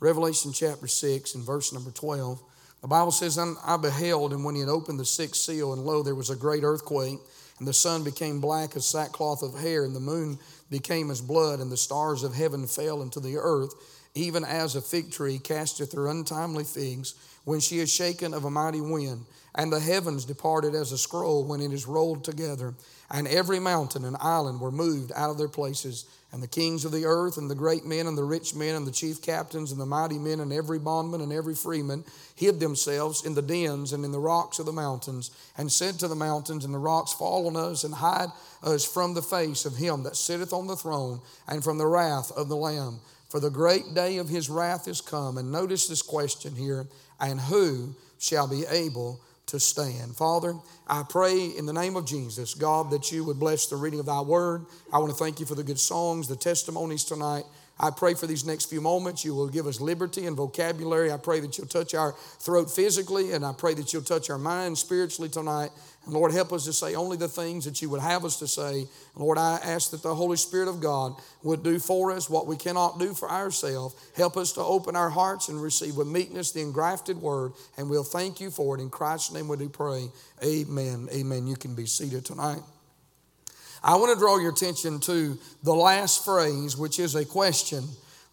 [0.00, 2.42] Revelation chapter 6 and verse number 12.
[2.80, 6.02] The Bible says, I beheld, and when he had opened the sixth seal, and lo,
[6.02, 7.18] there was a great earthquake,
[7.58, 10.38] and the sun became black as sackcloth of hair, and the moon
[10.70, 13.74] became as blood, and the stars of heaven fell into the earth,
[14.14, 17.14] even as a fig tree casteth her untimely figs
[17.44, 19.24] when she is shaken of a mighty wind.
[19.54, 22.74] And the heavens departed as a scroll when it is rolled together,
[23.10, 26.04] and every mountain and island were moved out of their places.
[26.32, 28.86] And the kings of the earth, and the great men, and the rich men, and
[28.86, 32.04] the chief captains, and the mighty men, and every bondman, and every freeman,
[32.36, 36.06] hid themselves in the dens and in the rocks of the mountains, and said to
[36.06, 38.28] the mountains and the rocks, Fall on us, and hide
[38.62, 42.30] us from the face of him that sitteth on the throne, and from the wrath
[42.36, 43.00] of the Lamb.
[43.30, 45.38] For the great day of his wrath is come.
[45.38, 46.88] And notice this question here
[47.20, 50.16] and who shall be able to stand.
[50.16, 50.54] Father,
[50.86, 54.06] I pray in the name of Jesus, God, that you would bless the reading of
[54.06, 54.66] thy word.
[54.92, 57.44] I want to thank you for the good songs, the testimonies tonight.
[57.82, 61.10] I pray for these next few moments you will give us liberty and vocabulary.
[61.10, 64.36] I pray that you'll touch our throat physically, and I pray that you'll touch our
[64.36, 65.70] mind spiritually tonight.
[66.04, 68.48] And Lord, help us to say only the things that you would have us to
[68.48, 68.86] say.
[69.16, 72.56] Lord, I ask that the Holy Spirit of God would do for us what we
[72.56, 73.94] cannot do for ourselves.
[74.14, 77.52] Help us to open our hearts and receive with meekness the engrafted word.
[77.78, 78.82] And we'll thank you for it.
[78.82, 80.08] In Christ's name we do pray.
[80.44, 81.08] Amen.
[81.12, 81.46] Amen.
[81.46, 82.60] You can be seated tonight.
[83.82, 87.84] I want to draw your attention to the last phrase, which is a question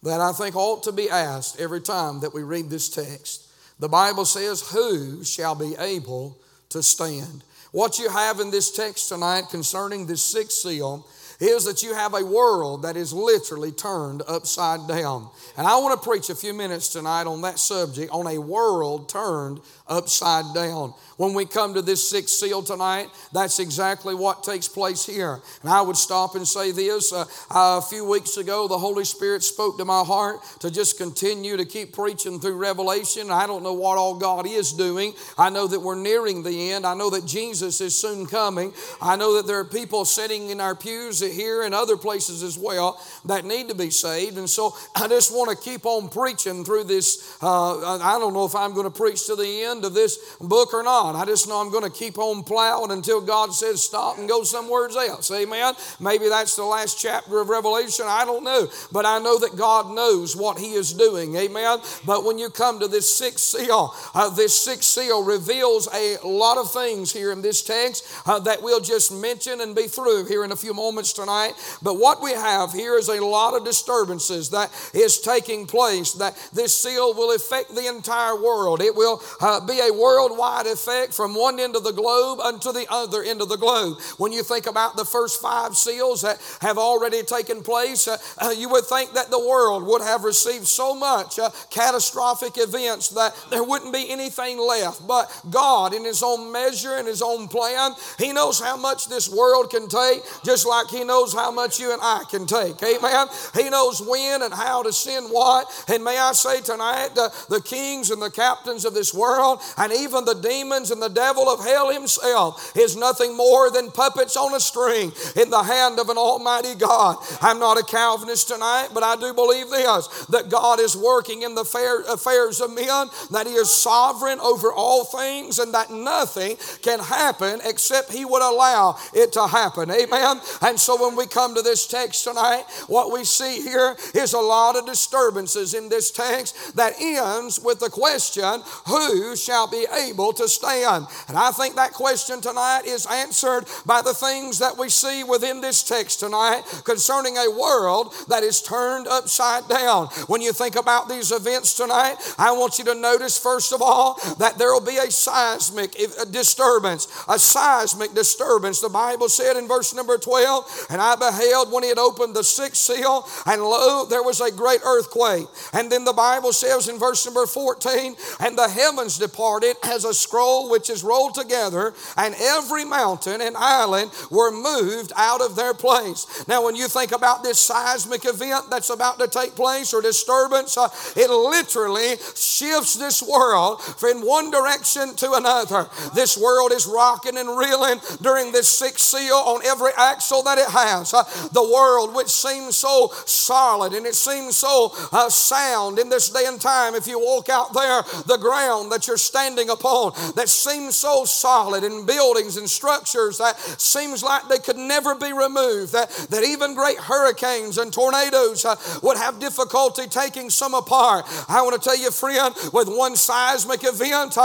[0.02, 3.48] that I think ought to be asked every time that we read this text.
[3.78, 6.36] The Bible says, Who shall be able
[6.70, 7.42] to stand?
[7.72, 11.06] What you have in this text tonight concerning this sixth seal
[11.40, 15.28] is that you have a world that is literally turned upside down.
[15.56, 19.08] And I want to preach a few minutes tonight on that subject, on a world
[19.08, 20.94] turned upside down.
[21.16, 25.40] When we come to this sixth seal tonight, that's exactly what takes place here.
[25.62, 27.12] And I would stop and say this.
[27.12, 31.56] Uh, a few weeks ago, the Holy Spirit spoke to my heart to just continue
[31.56, 33.30] to keep preaching through Revelation.
[33.30, 35.12] I don't know what all God is doing.
[35.36, 36.86] I know that we're nearing the end.
[36.86, 38.72] I know that Jesus is soon coming.
[39.00, 42.58] I know that there are people sitting in our pews here and other places as
[42.58, 44.38] well that need to be saved.
[44.38, 47.38] And so I just want to keep on preaching through this.
[47.42, 50.74] Uh, I don't know if I'm going to preach to the end of this book
[50.74, 51.14] or not.
[51.14, 54.42] I just know I'm going to keep on plowing until God says stop and go
[54.42, 55.30] somewhere else.
[55.30, 55.74] Amen.
[56.00, 58.06] Maybe that's the last chapter of Revelation.
[58.08, 58.68] I don't know.
[58.92, 61.36] But I know that God knows what He is doing.
[61.36, 61.78] Amen.
[62.06, 66.58] But when you come to this sixth seal, uh, this sixth seal reveals a lot
[66.58, 70.44] of things here in this text uh, that we'll just mention and be through here
[70.44, 71.54] in a few moments tonight.
[71.82, 76.36] But what we have here is a lot of disturbances that is taking place, that
[76.52, 78.80] this seal will affect the entire world.
[78.80, 82.86] It will uh, be a worldwide effect from one end of the globe unto the
[82.88, 83.98] other end of the globe.
[84.16, 88.54] When you think about the first five seals that have already taken place, uh, uh,
[88.56, 93.34] you would think that the world would have received so much uh, catastrophic events that
[93.50, 95.06] there wouldn't be anything left.
[95.06, 99.28] But God, in His own measure and His own plan, He knows how much this
[99.28, 102.80] world can take, just like He knows how much you and I can take.
[102.82, 103.26] Amen.
[103.54, 105.66] He knows when and how to send what.
[105.88, 109.92] And may I say tonight, uh, the kings and the captains of this world, and
[109.92, 114.54] even the demons and the devil of hell himself, is nothing more than puppets on
[114.54, 117.16] a string in the hand of an almighty God.
[117.40, 121.54] I'm not a Calvinist tonight, but I do believe this that God is working in
[121.54, 126.98] the affairs of men, that He is sovereign over all things, and that nothing can
[126.98, 129.90] happen except He would allow it to happen.
[129.90, 130.40] Amen.
[130.60, 134.38] And so when we come to this text tonight, what we see here is a
[134.38, 140.32] lot of disturbances in this text that ends with the question, Who shall be able
[140.34, 141.06] to stand?
[141.28, 145.60] And I think that question tonight is answered by the things that we see within
[145.60, 150.06] this text tonight concerning a world that is turned upside down.
[150.26, 154.18] When you think about these events tonight, I want you to notice, first of all,
[154.38, 155.96] that there will be a seismic
[156.30, 157.08] disturbance.
[157.28, 158.80] A seismic disturbance.
[158.80, 162.44] The Bible said in verse number 12, And I beheld when he had opened the
[162.44, 165.46] sixth seal, and lo, there was a great earthquake.
[165.72, 170.14] And then the Bible says in verse number 14, And the heavens departed as a
[170.14, 175.74] scroll which is rolled together, and every mountain and island were moved out of their
[175.74, 176.44] place.
[176.48, 180.76] Now, when you think about this seismic event that's about to take place or disturbance,
[180.76, 185.88] uh, it literally shifts this world from one direction to another.
[186.14, 190.67] This world is rocking and reeling during this sixth seal on every axle that it
[190.68, 191.14] it has.
[191.14, 196.30] Uh, the world, which seems so solid and it seems so uh, sound in this
[196.30, 200.48] day and time, if you walk out there, the ground that you're standing upon that
[200.48, 205.92] seems so solid, and buildings and structures that seems like they could never be removed,
[205.92, 211.24] that, that even great hurricanes and tornadoes uh, would have difficulty taking some apart.
[211.48, 214.36] I want to tell you, friend, with one seismic event,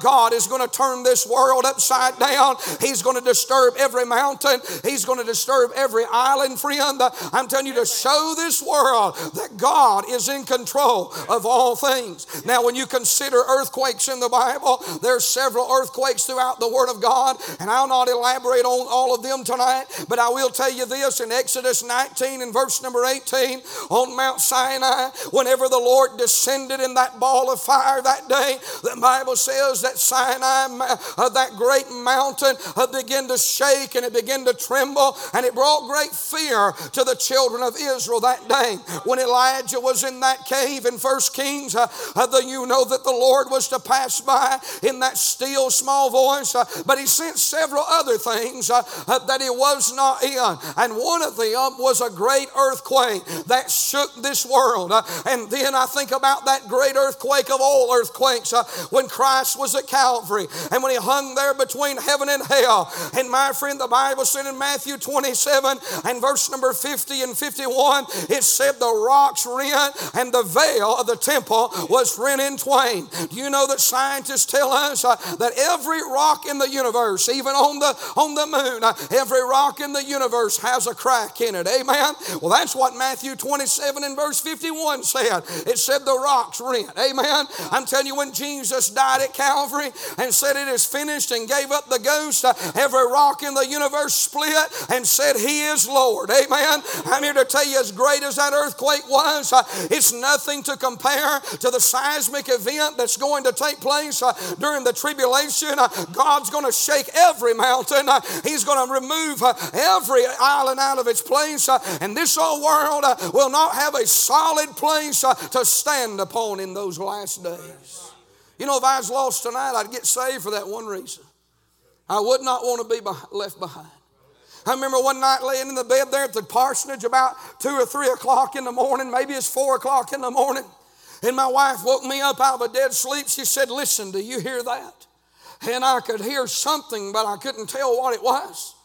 [0.00, 2.56] God is going to turn this world upside down.
[2.80, 7.00] He's going to disturb every mountain, He's going to disturb every island, friend.
[7.32, 12.44] I'm telling you to show this world that God is in control of all things.
[12.44, 17.00] Now, when you consider earthquakes in the Bible, there's several earthquakes throughout the Word of
[17.00, 20.86] God, and I'll not elaborate on all of them tonight, but I will tell you
[20.86, 23.60] this in Exodus 19 and verse number 18
[23.90, 28.98] on Mount Sinai, whenever the Lord descended in that ball of fire that day, the
[29.00, 30.66] Bible says that Sinai,
[31.16, 35.54] uh, that great mountain, uh, began to shake and it began to tremble, and it
[35.56, 38.76] brought great fear to the children of Israel that day.
[39.04, 43.10] When Elijah was in that cave in First Kings, uh, uh, you know that the
[43.10, 47.82] Lord was to pass by in that still small voice, uh, but he sent several
[47.88, 50.58] other things uh, uh, that he was not in.
[50.76, 54.92] And one of them was a great earthquake that shook this world.
[54.92, 58.52] Uh, and then I think about that great earthquake of all earthquakes
[58.90, 62.92] when Christ was at Calvary and when he hung there between heaven and hell.
[63.16, 64.98] And my friend, the Bible said in Matthew
[65.46, 70.96] 27 and verse number 50 and 51, it said the rocks rent and the veil
[70.98, 73.06] of the temple was rent in twain.
[73.28, 77.52] Do you know that scientists tell us uh, that every rock in the universe, even
[77.52, 81.54] on the on the moon, uh, every rock in the universe has a crack in
[81.54, 81.66] it.
[81.66, 82.14] Amen.
[82.42, 85.42] Well, that's what Matthew 27 and verse 51 said.
[85.66, 86.90] It said the rocks rent.
[86.98, 87.46] Amen.
[87.70, 91.70] I'm telling you, when Jesus died at Calvary and said it is finished and gave
[91.70, 94.56] up the ghost, uh, every rock in the universe split
[94.90, 96.30] and said He is Lord.
[96.30, 96.82] Amen.
[97.06, 100.76] I'm here to tell you, as great as that earthquake was, uh, it's nothing to
[100.76, 105.78] compare to the seismic event that's going to take place uh, during the tribulation.
[105.78, 108.08] Uh, God's going to shake every mountain.
[108.44, 109.42] He's going to remove
[109.72, 111.68] every island out of its place.
[112.00, 116.98] And this old world will not have a solid place to stand upon in those
[116.98, 118.12] last days.
[118.58, 121.24] You know, if I was lost tonight, I'd get saved for that one reason.
[122.08, 123.00] I would not want to be
[123.32, 123.88] left behind.
[124.66, 127.86] I remember one night laying in the bed there at the parsonage about two or
[127.86, 130.64] three o'clock in the morning, maybe it's four o'clock in the morning.
[131.22, 133.28] And my wife woke me up out of a dead sleep.
[133.28, 135.06] She said, Listen, do you hear that?
[135.68, 138.75] And I could hear something, but I couldn't tell what it was.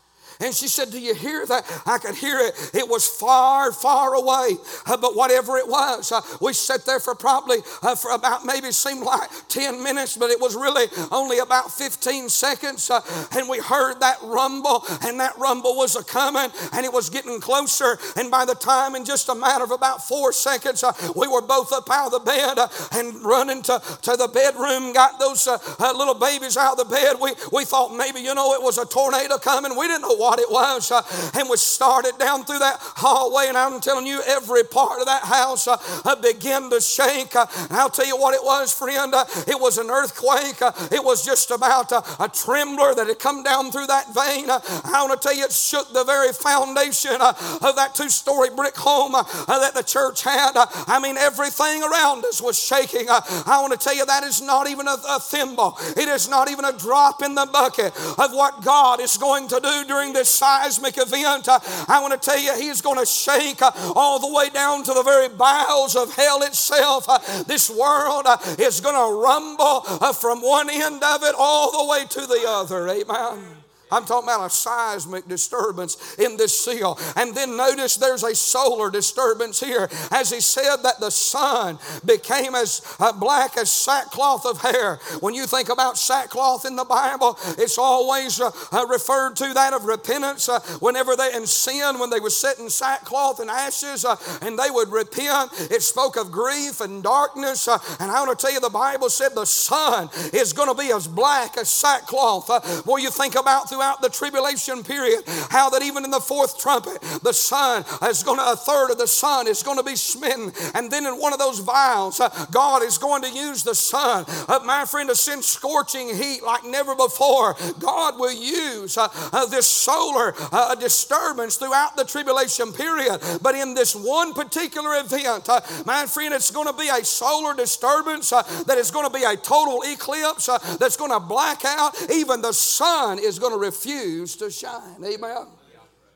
[0.42, 1.84] And she said, Do you hear that?
[1.86, 2.72] I could hear it.
[2.74, 4.58] It was far, far away.
[4.86, 8.72] Uh, but whatever it was, uh, we sat there for probably uh, for about maybe
[8.72, 12.90] seemed like 10 minutes, but it was really only about 15 seconds.
[13.36, 17.40] And we heard that rumble, and that rumble was a coming, and it was getting
[17.40, 18.00] closer.
[18.16, 20.84] And by the time, in just a matter of about four seconds,
[21.16, 22.58] we were both up out of the bed
[22.94, 25.48] and running to, to the bedroom, got those
[25.80, 27.18] little babies out of the bed.
[27.22, 29.78] We, we thought maybe, you know, it was a tornado coming.
[29.78, 30.92] We didn't know what what it was.
[30.92, 31.02] Uh,
[31.38, 35.24] and we started down through that hallway, and I'm telling you, every part of that
[35.24, 35.76] house uh,
[36.22, 37.36] began to shake.
[37.36, 39.14] Uh, and I'll tell you what it was, friend.
[39.14, 40.62] Uh, it was an earthquake.
[40.62, 44.48] Uh, it was just about uh, a trembler that had come down through that vein.
[44.50, 48.78] I want to tell you, it shook the very foundation of that two story brick
[48.78, 50.54] home that the church had.
[50.56, 53.08] I mean, everything around us was shaking.
[53.10, 56.50] I want to tell you, that is not even a, a thimble, it is not
[56.50, 60.30] even a drop in the bucket of what God is going to do during this
[60.30, 64.34] seismic event, uh, I want to tell you, He's going to shake uh, all the
[64.34, 67.06] way down to the very bowels of hell itself.
[67.08, 68.26] Uh, this world
[68.60, 69.82] is going to rumble
[70.14, 72.88] from one end of it all the way to the other.
[72.90, 73.61] Amen.
[73.92, 76.98] I'm talking about a seismic disturbance in this seal.
[77.16, 79.90] And then notice there's a solar disturbance here.
[80.12, 85.00] As he said that the sun became as uh, black as sackcloth of hair.
[85.20, 89.74] When you think about sackcloth in the Bible, it's always uh, uh, referred to that
[89.74, 90.50] of repentance.
[90.80, 94.06] Whenever they in sin, when they were set in sackcloth and ashes
[94.42, 97.68] and they would repent, it spoke of grief and darkness.
[97.68, 100.92] And I want to tell you, the Bible said the sun is going to be
[100.92, 102.86] as black as sackcloth.
[102.86, 106.60] Boy, you think about through throughout the tribulation period how that even in the fourth
[106.60, 109.96] trumpet, the sun is going to, a third of the sun is going to be
[109.96, 110.52] smitten.
[110.76, 114.26] And then in one of those vials, uh, God is going to use the sun,
[114.48, 117.56] uh, my friend, to send scorching heat like never before.
[117.80, 119.08] God will use uh,
[119.50, 120.36] this solar
[120.80, 123.20] disturbance throughout the tribulation period.
[123.42, 125.50] But in this one particular event,
[125.88, 129.36] my friend, it's going to be a solar disturbance that is going to be a
[129.36, 130.46] total eclipse
[130.78, 131.96] that's going to black out.
[132.12, 135.04] Even the sun is going to refuse to shine.
[135.04, 135.48] Amen.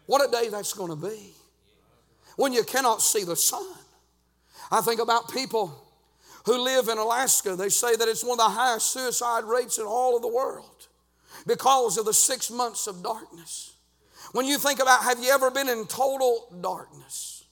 [0.05, 1.31] What a day that's going to be
[2.35, 3.65] when you cannot see the sun.
[4.69, 5.74] I think about people
[6.45, 7.55] who live in Alaska.
[7.55, 10.88] They say that it's one of the highest suicide rates in all of the world
[11.47, 13.74] because of the six months of darkness.
[14.31, 17.45] When you think about have you ever been in total darkness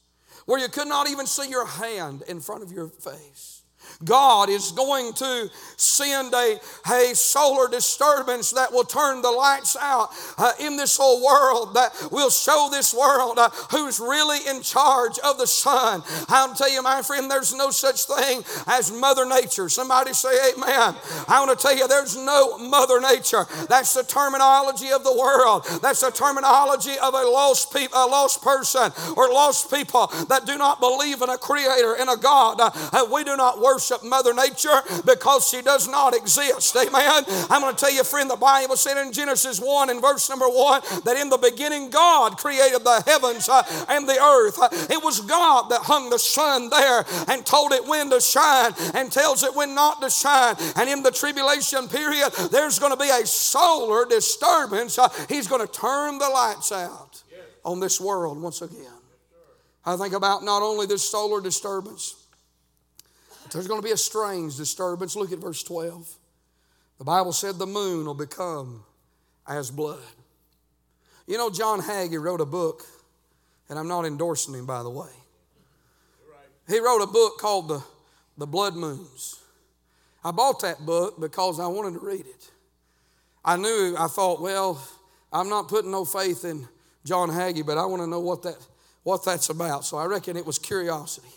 [0.45, 3.62] where you could not even see your hand in front of your face?
[4.03, 6.59] God is going to send a,
[6.91, 11.91] a solar disturbance that will turn the lights out uh, in this whole world, that
[12.11, 16.03] will show this world uh, who's really in charge of the sun.
[16.29, 19.69] I'll tell you, my friend, there's no such thing as Mother Nature.
[19.69, 20.95] Somebody say amen.
[21.27, 23.45] I want to tell you, there's no Mother Nature.
[23.69, 25.65] That's the terminology of the world.
[25.81, 30.57] That's the terminology of a lost, pe- a lost person or lost people that do
[30.57, 32.57] not believe in a creator, in a God.
[32.59, 36.75] Uh, we do not worship worship Mother Nature because she does not exist.
[36.75, 37.23] Amen.
[37.49, 40.47] I'm going to tell you, friend, the Bible said in Genesis 1 and verse number
[40.47, 44.57] 1 that in the beginning God created the heavens uh, and the earth.
[44.89, 49.11] It was God that hung the sun there and told it when to shine and
[49.11, 50.55] tells it when not to shine.
[50.75, 54.97] And in the tribulation period, there's going to be a solar disturbance.
[54.97, 57.21] Uh, he's going to turn the lights out
[57.65, 58.87] on this world once again.
[59.85, 62.22] I think about not only this solar disturbance,
[63.59, 65.15] there's going to be a strange disturbance.
[65.15, 66.15] Look at verse 12.
[66.97, 68.83] The Bible said the moon will become
[69.47, 69.99] as blood.
[71.27, 72.83] You know, John Hagee wrote a book,
[73.69, 75.09] and I'm not endorsing him, by the way.
[76.67, 77.83] He wrote a book called The,
[78.37, 79.39] the Blood Moons.
[80.23, 82.51] I bought that book because I wanted to read it.
[83.43, 84.81] I knew, I thought, well,
[85.31, 86.67] I'm not putting no faith in
[87.03, 88.55] John Hagee, but I want to know what, that,
[89.03, 89.83] what that's about.
[89.83, 91.27] So I reckon it was curiosity.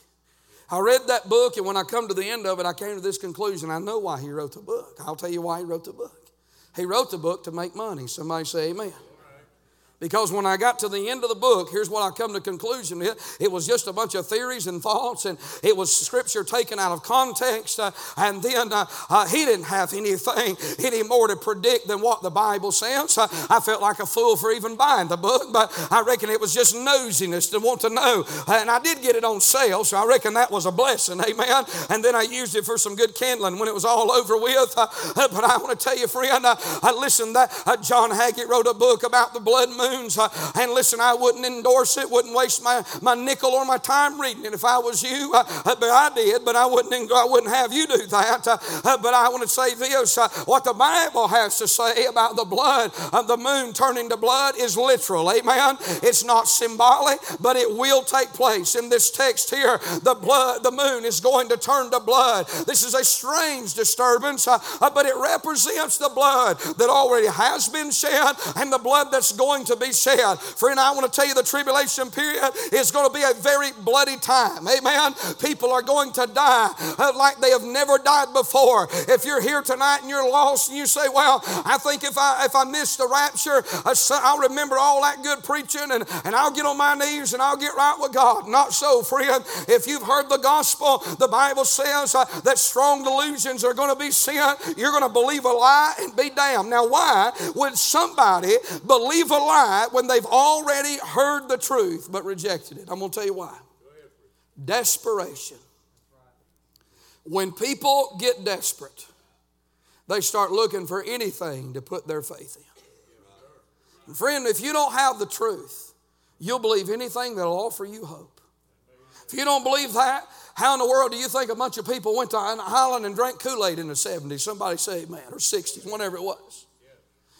[0.68, 2.96] I read that book, and when I come to the end of it, I came
[2.96, 3.70] to this conclusion.
[3.70, 4.96] I know why he wrote the book.
[5.00, 6.30] I'll tell you why he wrote the book.
[6.74, 8.06] He wrote the book to make money.
[8.08, 8.92] Somebody say amen.
[9.98, 12.40] Because when I got to the end of the book, here's what I come to
[12.40, 13.38] conclusion with.
[13.40, 16.92] It was just a bunch of theories and thoughts, and it was scripture taken out
[16.92, 17.80] of context.
[17.80, 22.22] Uh, and then uh, uh, he didn't have anything any more to predict than what
[22.22, 23.16] the Bible says.
[23.16, 26.42] Uh, I felt like a fool for even buying the book, but I reckon it
[26.42, 28.24] was just nosiness to want to know.
[28.48, 31.20] And I did get it on sale, so I reckon that was a blessing.
[31.20, 31.64] Amen.
[31.88, 34.74] And then I used it for some good kindling when it was all over with.
[34.76, 36.44] Uh, uh, but I want to tell you, friend,
[37.00, 37.50] listen, that
[37.82, 41.96] John Hagee wrote a book about the blood moon Uh, and listen, I wouldn't endorse
[41.96, 45.32] it, wouldn't waste my, my nickel or my time reading it if I was you.
[45.34, 48.46] Uh, uh but I did, but I wouldn't, I wouldn't have you do that.
[48.46, 50.16] Uh, uh but I want to say this
[50.46, 54.54] what the Bible has to say about the blood of the moon turning to blood
[54.58, 55.30] is literal.
[55.30, 55.76] Amen.
[56.02, 58.74] It's not symbolic, but it will take place.
[58.74, 62.46] In this text here, the blood, the moon is going to turn to blood.
[62.66, 68.36] This is a strange disturbance, but it represents the blood that already has been shed
[68.56, 70.38] and the blood that's going to be shed.
[70.38, 73.70] Friend, I want to tell you the tribulation period is going to be a very
[73.84, 74.66] bloody time.
[74.66, 75.14] Amen.
[75.40, 76.70] People are going to die
[77.16, 78.88] like they have never died before.
[79.08, 82.44] If you're here tonight and you're lost and you say, Well, I think if I
[82.44, 83.64] if I miss the rapture,
[84.10, 87.56] I'll remember all that good preaching and, and I'll get on my knees and I'll
[87.56, 88.48] get right with God.
[88.48, 89.44] Not so, friend.
[89.68, 93.98] If you've heard the gospel, the Bible says uh, that strong delusions are going to
[93.98, 94.58] be sent.
[94.76, 96.70] You're going to believe a lie and be damned.
[96.70, 98.54] Now, why would somebody
[98.86, 99.65] believe a lie?
[99.92, 102.88] When they've already heard the truth but rejected it.
[102.88, 103.56] I'm going to tell you why.
[104.62, 105.58] Desperation.
[107.24, 109.06] When people get desperate,
[110.08, 114.14] they start looking for anything to put their faith in.
[114.14, 115.92] Friend, if you don't have the truth,
[116.38, 118.40] you'll believe anything that'll offer you hope.
[119.28, 121.86] If you don't believe that, how in the world do you think a bunch of
[121.86, 124.40] people went to Highland and drank Kool Aid in the 70s?
[124.40, 126.65] Somebody say amen, or 60s, whatever it was.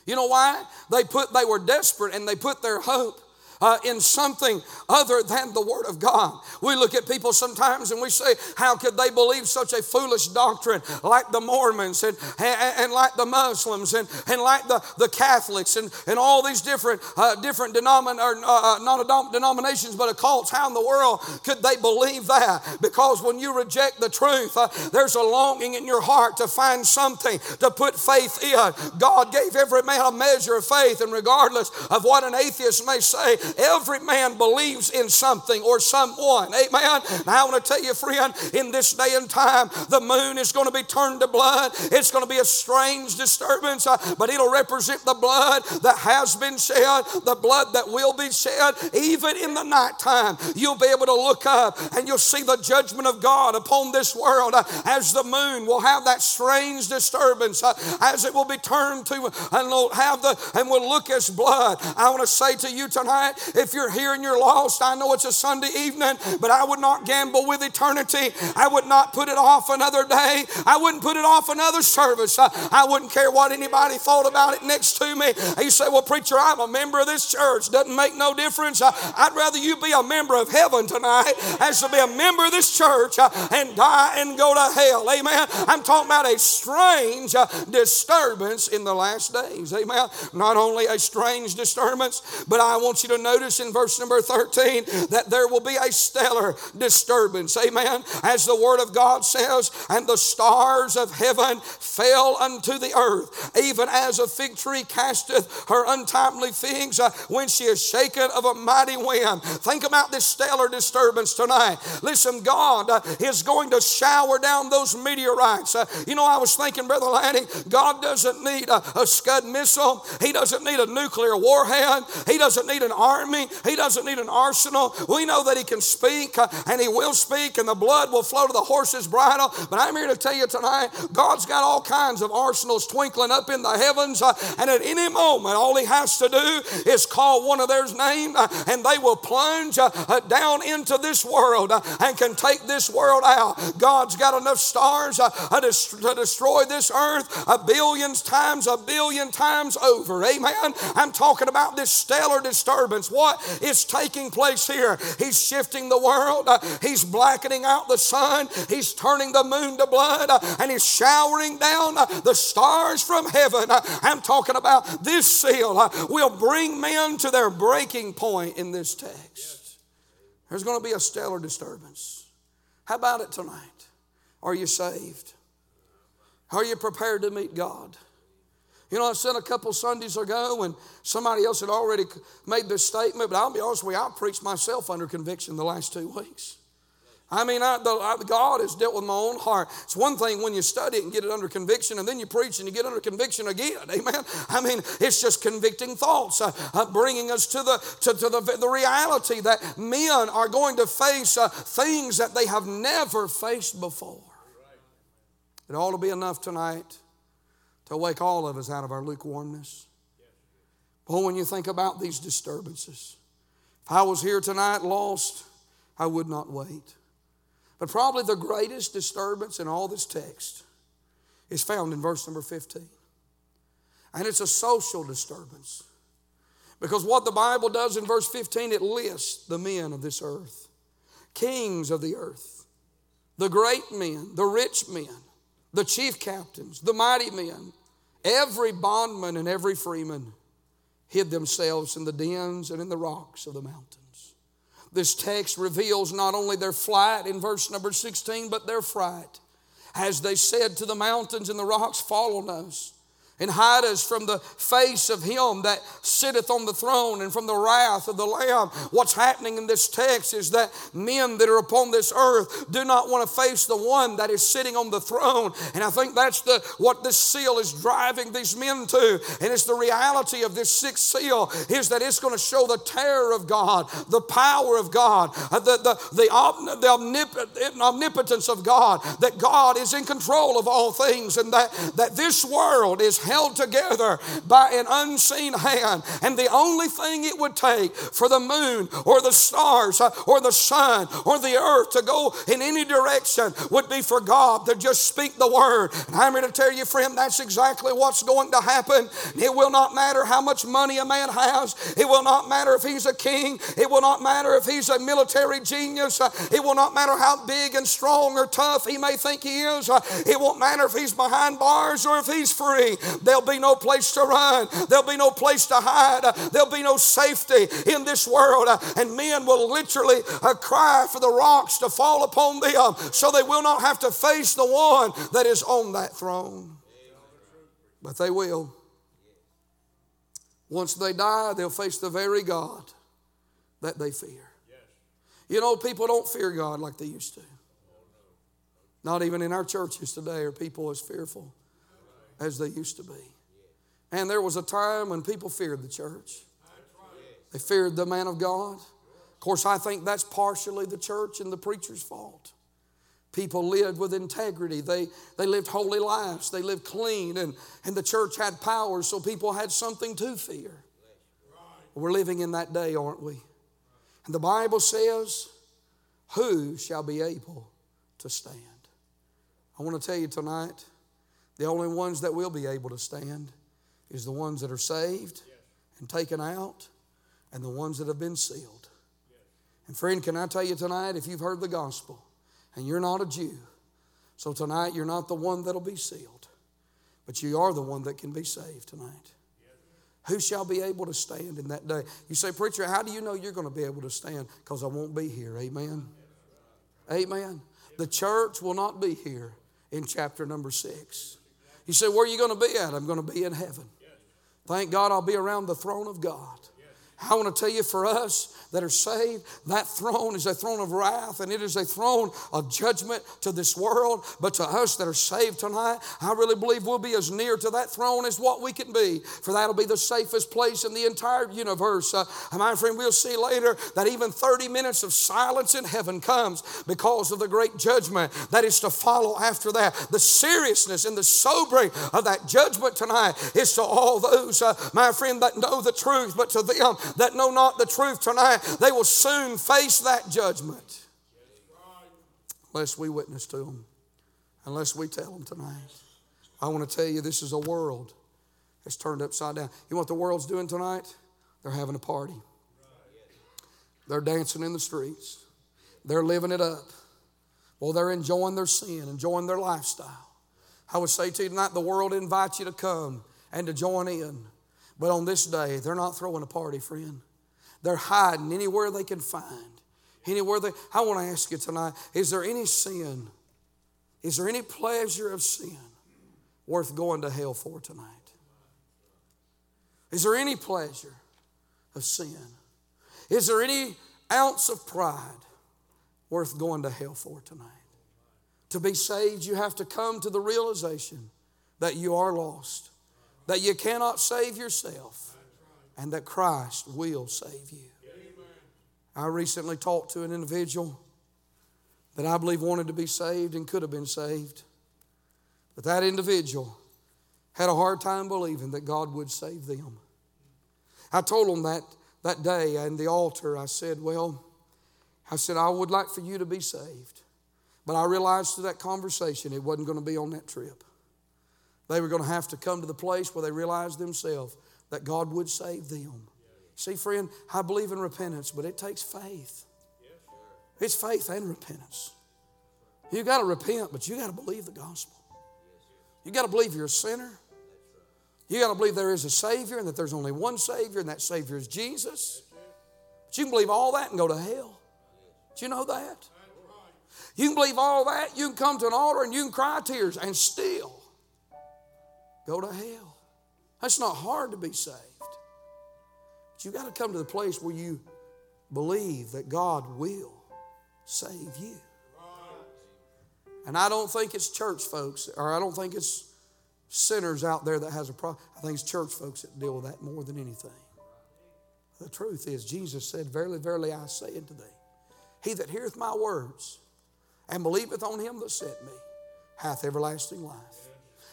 [0.06, 0.64] You know why?
[0.90, 3.20] They put they were desperate and they put their hope
[3.60, 6.38] uh, in something other than the Word of God.
[6.62, 10.28] We look at people sometimes and we say, How could they believe such a foolish
[10.28, 15.08] doctrine like the Mormons and, and, and like the Muslims and, and like the, the
[15.08, 20.14] Catholics and, and all these different, uh, different denomin- or, uh, uh not denominations but
[20.14, 20.50] occults?
[20.50, 22.78] How in the world could they believe that?
[22.80, 26.86] Because when you reject the truth, uh, there's a longing in your heart to find
[26.86, 28.98] something to put faith in.
[28.98, 33.00] God gave every man a measure of faith, and regardless of what an atheist may
[33.00, 36.48] say, Every man believes in something or someone.
[36.54, 37.02] Amen.
[37.26, 40.52] Now I want to tell you, friend, in this day and time, the moon is
[40.52, 41.72] going to be turned to blood.
[41.92, 46.36] It's going to be a strange disturbance, uh, but it'll represent the blood that has
[46.36, 48.74] been shed, the blood that will be shed.
[48.94, 53.06] Even in the nighttime, you'll be able to look up and you'll see the judgment
[53.06, 57.74] of God upon this world uh, as the moon will have that strange disturbance, uh,
[58.00, 59.14] as it will be turned to
[59.52, 61.78] and will have the and will look as blood.
[61.96, 65.12] I want to say to you tonight, If you're here and you're lost, I know
[65.12, 68.34] it's a Sunday evening, but I would not gamble with eternity.
[68.54, 70.44] I would not put it off another day.
[70.66, 72.38] I wouldn't put it off another service.
[72.38, 75.32] I, I wouldn't care what anybody thought about it next to me.
[75.62, 77.70] You say, Well, preacher, I'm a member of this church.
[77.70, 78.82] Doesn't make no difference.
[78.82, 82.46] I, I'd rather you be a member of heaven tonight as to be a member
[82.46, 85.08] of this church and die and go to hell.
[85.10, 85.46] Amen.
[85.68, 87.34] I'm talking about a strange
[87.70, 89.72] disturbance in the last days.
[89.72, 90.08] Amen.
[90.32, 94.84] Not only a strange disturbance, but I want you to notice in verse number 13
[95.10, 97.56] that there will be a stellar disturbance.
[97.56, 98.04] Amen.
[98.22, 103.50] As the word of God says, and the stars of heaven fell unto the earth,
[103.56, 108.44] even as a fig tree casteth her untimely figs uh, when she is shaken of
[108.44, 109.42] a mighty wind.
[109.42, 111.78] Think about this stellar disturbance tonight.
[112.02, 115.74] Listen, God uh, is going to shower down those meteorites.
[115.74, 120.04] Uh, you know, I was thinking, Brother Lanning, God doesn't need a, a Scud missile,
[120.20, 123.15] He doesn't need a nuclear warhead, He doesn't need an army,
[123.64, 124.94] He doesn't need an arsenal.
[125.08, 128.22] We know that He can speak uh, and He will speak, and the blood will
[128.22, 129.52] flow to the horse's bridle.
[129.70, 133.50] But I'm here to tell you tonight, God's got all kinds of arsenals twinkling up
[133.50, 137.46] in the heavens, uh, and at any moment, all He has to do is call
[137.46, 139.76] one of theirs name, uh, and they will plunge
[140.28, 143.56] down into this world and can take this world out.
[143.78, 150.24] God's got enough stars to destroy this earth a billion times, a billion times over.
[150.24, 150.74] Amen.
[150.94, 153.05] I'm talking about this stellar disturbance.
[153.10, 154.98] What is taking place here?
[155.18, 159.86] He's shifting the world, uh, He's blackening out the sun, He's turning the moon to
[159.86, 163.66] blood, uh, and He's showering down uh, the stars from heaven.
[164.02, 169.78] I'm talking about this seal will bring men to their breaking point in this text.
[170.48, 172.26] There's going to be a stellar disturbance.
[172.84, 173.86] How about it tonight?
[174.42, 175.32] Are you saved?
[176.52, 177.96] Are you prepared to meet God?
[178.90, 182.04] You know, I said a couple Sundays ago when somebody else had already
[182.46, 185.64] made this statement, but I'll be honest with you, I preached myself under conviction the
[185.64, 186.58] last two weeks.
[187.28, 189.66] I mean, I, the, I, God has dealt with my own heart.
[189.82, 192.26] It's one thing when you study it and get it under conviction, and then you
[192.26, 193.78] preach and you get under conviction again.
[193.90, 194.22] Amen.
[194.48, 198.56] I mean, it's just convicting thoughts, uh, uh, bringing us to the to, to the,
[198.60, 203.80] the reality that men are going to face uh, things that they have never faced
[203.80, 204.22] before.
[205.68, 206.96] It ought to be enough tonight
[207.86, 209.86] to wake all of us out of our lukewarmness.
[211.06, 213.16] But when you think about these disturbances,
[213.84, 215.44] if I was here tonight lost,
[215.98, 216.94] I would not wait.
[217.78, 220.64] But probably the greatest disturbance in all this text
[221.50, 222.82] is found in verse number 15.
[224.14, 225.84] And it's a social disturbance.
[226.80, 230.68] Because what the Bible does in verse 15, it lists the men of this earth,
[231.34, 232.66] kings of the earth,
[233.38, 235.08] the great men, the rich men,
[235.72, 237.72] the chief captains, the mighty men,
[238.26, 240.32] every bondman and every freeman
[241.08, 244.34] hid themselves in the dens and in the rocks of the mountains.
[244.92, 249.40] This text reveals not only their flight in verse number 16, but their fright.
[249.94, 252.92] As they said to the mountains and the rocks, Fall on us
[253.38, 257.46] and hide us from the face of him that sitteth on the throne and from
[257.46, 258.68] the wrath of the Lamb.
[258.90, 263.10] What's happening in this text is that men that are upon this earth do not
[263.10, 265.52] want to face the one that is sitting on the throne.
[265.74, 269.20] And I think that's the what this seal is driving these men to.
[269.40, 272.78] And it's the reality of this sixth seal is that it's going to show the
[272.78, 276.28] terror of God, the power of God, uh, the, the, the,
[276.80, 282.16] the omnipotence of God, that God is in control of all things and that, that
[282.16, 286.02] this world is held together by an unseen hand.
[286.22, 290.40] And the only thing it would take for the moon or the stars uh, or
[290.40, 294.76] the sun or the earth to go in any direction would be for God to
[294.76, 295.90] just speak the word.
[296.06, 299.08] And I'm here to tell you, friend, that's exactly what's going to happen.
[299.36, 302.82] It will not matter how much money a man has, it will not matter if
[302.82, 306.74] he's a king, it will not matter if he's a military genius, uh, it will
[306.74, 310.38] not matter how big and strong or tough he may think he is, uh, it
[310.38, 312.96] won't matter if he's behind bars or if he's free.
[313.22, 314.68] There'll be no place to run.
[314.88, 316.22] There'll be no place to hide.
[316.52, 318.68] There'll be no safety in this world.
[318.96, 323.42] And men will literally uh, cry for the rocks to fall upon them so they
[323.42, 326.76] will not have to face the one that is on that throne.
[328.02, 328.74] But they will.
[330.68, 332.84] Once they die, they'll face the very God
[333.80, 334.50] that they fear.
[335.48, 337.40] You know, people don't fear God like they used to.
[339.04, 341.54] Not even in our churches today are people as fearful
[342.40, 343.32] as they used to be.
[344.12, 346.42] And there was a time when people feared the church.
[347.52, 348.74] They feared the man of God.
[348.76, 352.52] Of course, I think that's partially the church and the preacher's fault.
[353.32, 354.80] People lived with integrity.
[354.80, 356.50] They, they lived holy lives.
[356.50, 360.70] They lived clean, and, and the church had power, so people had something to fear.
[361.94, 363.38] We're living in that day, aren't we?
[364.26, 365.48] And the Bible says,
[366.32, 367.70] Who shall be able
[368.18, 368.56] to stand?
[369.78, 370.84] I want to tell you tonight,
[371.56, 373.52] the only ones that will be able to stand
[374.10, 375.42] is the ones that are saved
[375.98, 376.88] and taken out
[377.52, 378.88] and the ones that have been sealed.
[379.86, 382.22] And friend, can I tell you tonight, if you've heard the gospel
[382.74, 383.56] and you're not a Jew,
[384.36, 386.48] so tonight you're not the one that'll be sealed,
[387.24, 389.32] but you are the one that can be saved tonight.
[390.28, 392.02] Who shall be able to stand in that day?
[392.28, 394.48] You say, Preacher, how do you know you're going to be able to stand?
[394.64, 395.56] Because I won't be here.
[395.56, 396.04] Amen.
[397.10, 397.60] Amen.
[397.96, 399.52] The church will not be here
[399.92, 401.38] in chapter number six.
[401.86, 402.94] You say, Where are you going to be at?
[402.94, 403.84] I'm going to be in heaven.
[404.66, 406.58] Thank God I'll be around the throne of God.
[407.22, 410.80] I want to tell you for us that are saved, that throne is a throne
[410.80, 414.22] of wrath and it is a throne of judgment to this world.
[414.38, 417.70] But to us that are saved tonight, I really believe we'll be as near to
[417.70, 421.06] that throne as what we can be, for that'll be the safest place in the
[421.06, 422.12] entire universe.
[422.12, 426.84] Uh, my friend, we'll see later that even 30 minutes of silence in heaven comes
[426.86, 429.94] because of the great judgment that is to follow after that.
[430.10, 435.12] The seriousness and the sobering of that judgment tonight is to all those, uh, my
[435.12, 438.90] friend, that know the truth, but to them that know not the truth tonight, they
[438.90, 441.04] will soon face that judgment.
[442.74, 443.86] Unless we witness to them,
[444.66, 445.92] unless we tell them tonight.
[446.60, 448.12] I want to tell you, this is a world
[448.84, 449.70] that's turned upside down.
[449.88, 451.06] You know what the world's doing tonight?
[451.62, 452.34] They're having a party.
[454.08, 455.38] They're dancing in the streets.
[456.04, 456.84] They're living it up.
[457.80, 460.28] Well, they're enjoying their sin, enjoying their lifestyle.
[460.92, 464.06] I would say to you tonight, the world invites you to come and to join
[464.06, 464.44] in.
[464.98, 467.20] But on this day, they're not throwing a party, friend.
[467.86, 469.80] They're hiding anywhere they can find.
[470.26, 473.28] Anywhere they I want to ask you tonight, is there any sin?
[474.24, 475.78] Is there any pleasure of sin
[476.66, 478.02] worth going to hell for tonight?
[480.10, 481.14] Is there any pleasure
[481.94, 482.36] of sin?
[483.30, 483.94] Is there any
[484.32, 485.44] ounce of pride
[486.28, 487.68] worth going to hell for tonight?
[488.70, 491.30] To be saved, you have to come to the realization
[491.78, 492.90] that you are lost
[493.46, 495.35] that you cannot save yourself
[495.96, 497.78] and that Christ will save you.
[499.14, 501.00] I recently talked to an individual
[502.16, 504.62] that I believe wanted to be saved and could have been saved.
[505.74, 506.76] But that individual
[507.52, 509.98] had a hard time believing that God would save them.
[511.12, 511.82] I told him that
[512.24, 514.44] that day at the altar, I said, Well,
[515.30, 517.22] I said, I would like for you to be saved.
[517.86, 520.82] But I realized through that conversation it wasn't going to be on that trip.
[521.88, 524.56] They were going to have to come to the place where they realized themselves
[524.90, 526.28] that God would save them.
[526.74, 529.64] See, friend, I believe in repentance, but it takes faith.
[530.80, 532.12] It's faith and repentance.
[533.12, 535.14] You got to repent, but you got to believe the gospel.
[536.24, 537.30] You got to believe you're a sinner.
[538.48, 541.08] You got to believe there is a Savior and that there's only one Savior, and
[541.08, 542.42] that Savior is Jesus.
[542.50, 544.80] But you can believe all that and go to hell.
[545.56, 546.28] Do you know that?
[547.36, 548.36] You can believe all that.
[548.36, 551.02] You can come to an altar and you can cry tears and still
[552.46, 553.16] go to hell.
[553.80, 554.98] That's not hard to be saved.
[555.20, 558.00] But you've got to come to the place where you
[558.72, 560.32] believe that God will
[561.04, 561.76] save you.
[563.66, 566.32] And I don't think it's church folks, or I don't think it's
[566.88, 568.42] sinners out there that has a problem.
[568.56, 570.70] I think it's church folks that deal with that more than anything.
[572.00, 574.62] The truth is, Jesus said, Verily, verily, I say unto thee,
[575.42, 576.78] He that heareth my words
[577.48, 578.92] and believeth on him that sent me
[579.56, 580.85] hath everlasting life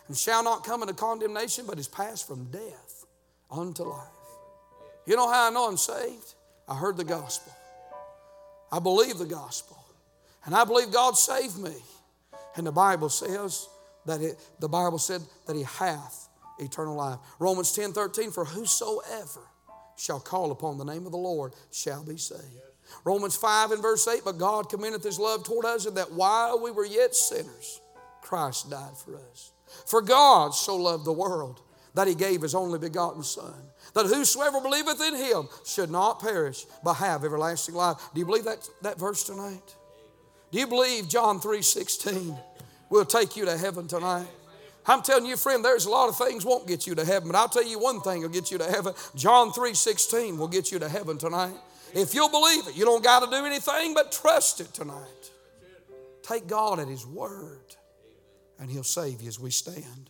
[0.07, 3.05] and shall not come into condemnation, but is passed from death
[3.49, 4.07] unto life.
[5.05, 6.35] You know how I know I'm saved?
[6.67, 7.53] I heard the gospel.
[8.71, 9.77] I believe the gospel.
[10.45, 11.75] And I believe God saved me.
[12.55, 13.67] And the Bible says
[14.05, 16.27] that it, the Bible said that He hath
[16.59, 17.19] eternal life.
[17.39, 19.41] Romans 10 13, for whosoever
[19.95, 22.41] shall call upon the name of the Lord shall be saved.
[23.05, 26.61] Romans 5 and verse 8, but God commendeth His love toward us, and that while
[26.61, 27.81] we were yet sinners,
[28.21, 29.51] Christ died for us.
[29.85, 31.61] For God so loved the world
[31.93, 33.53] that he gave his only begotten Son,
[33.93, 37.97] that whosoever believeth in him should not perish, but have everlasting life.
[38.13, 39.75] Do you believe that, that verse tonight?
[40.51, 42.35] Do you believe John 3 16
[42.89, 44.27] will take you to heaven tonight?
[44.85, 47.37] I'm telling you, friend, there's a lot of things won't get you to heaven, but
[47.37, 48.93] I'll tell you one thing will get you to heaven.
[49.15, 51.55] John 3 16 will get you to heaven tonight.
[51.93, 55.31] If you'll believe it, you don't got to do anything but trust it tonight.
[56.23, 57.75] Take God at His word
[58.63, 60.09] and He'll save you as we stand.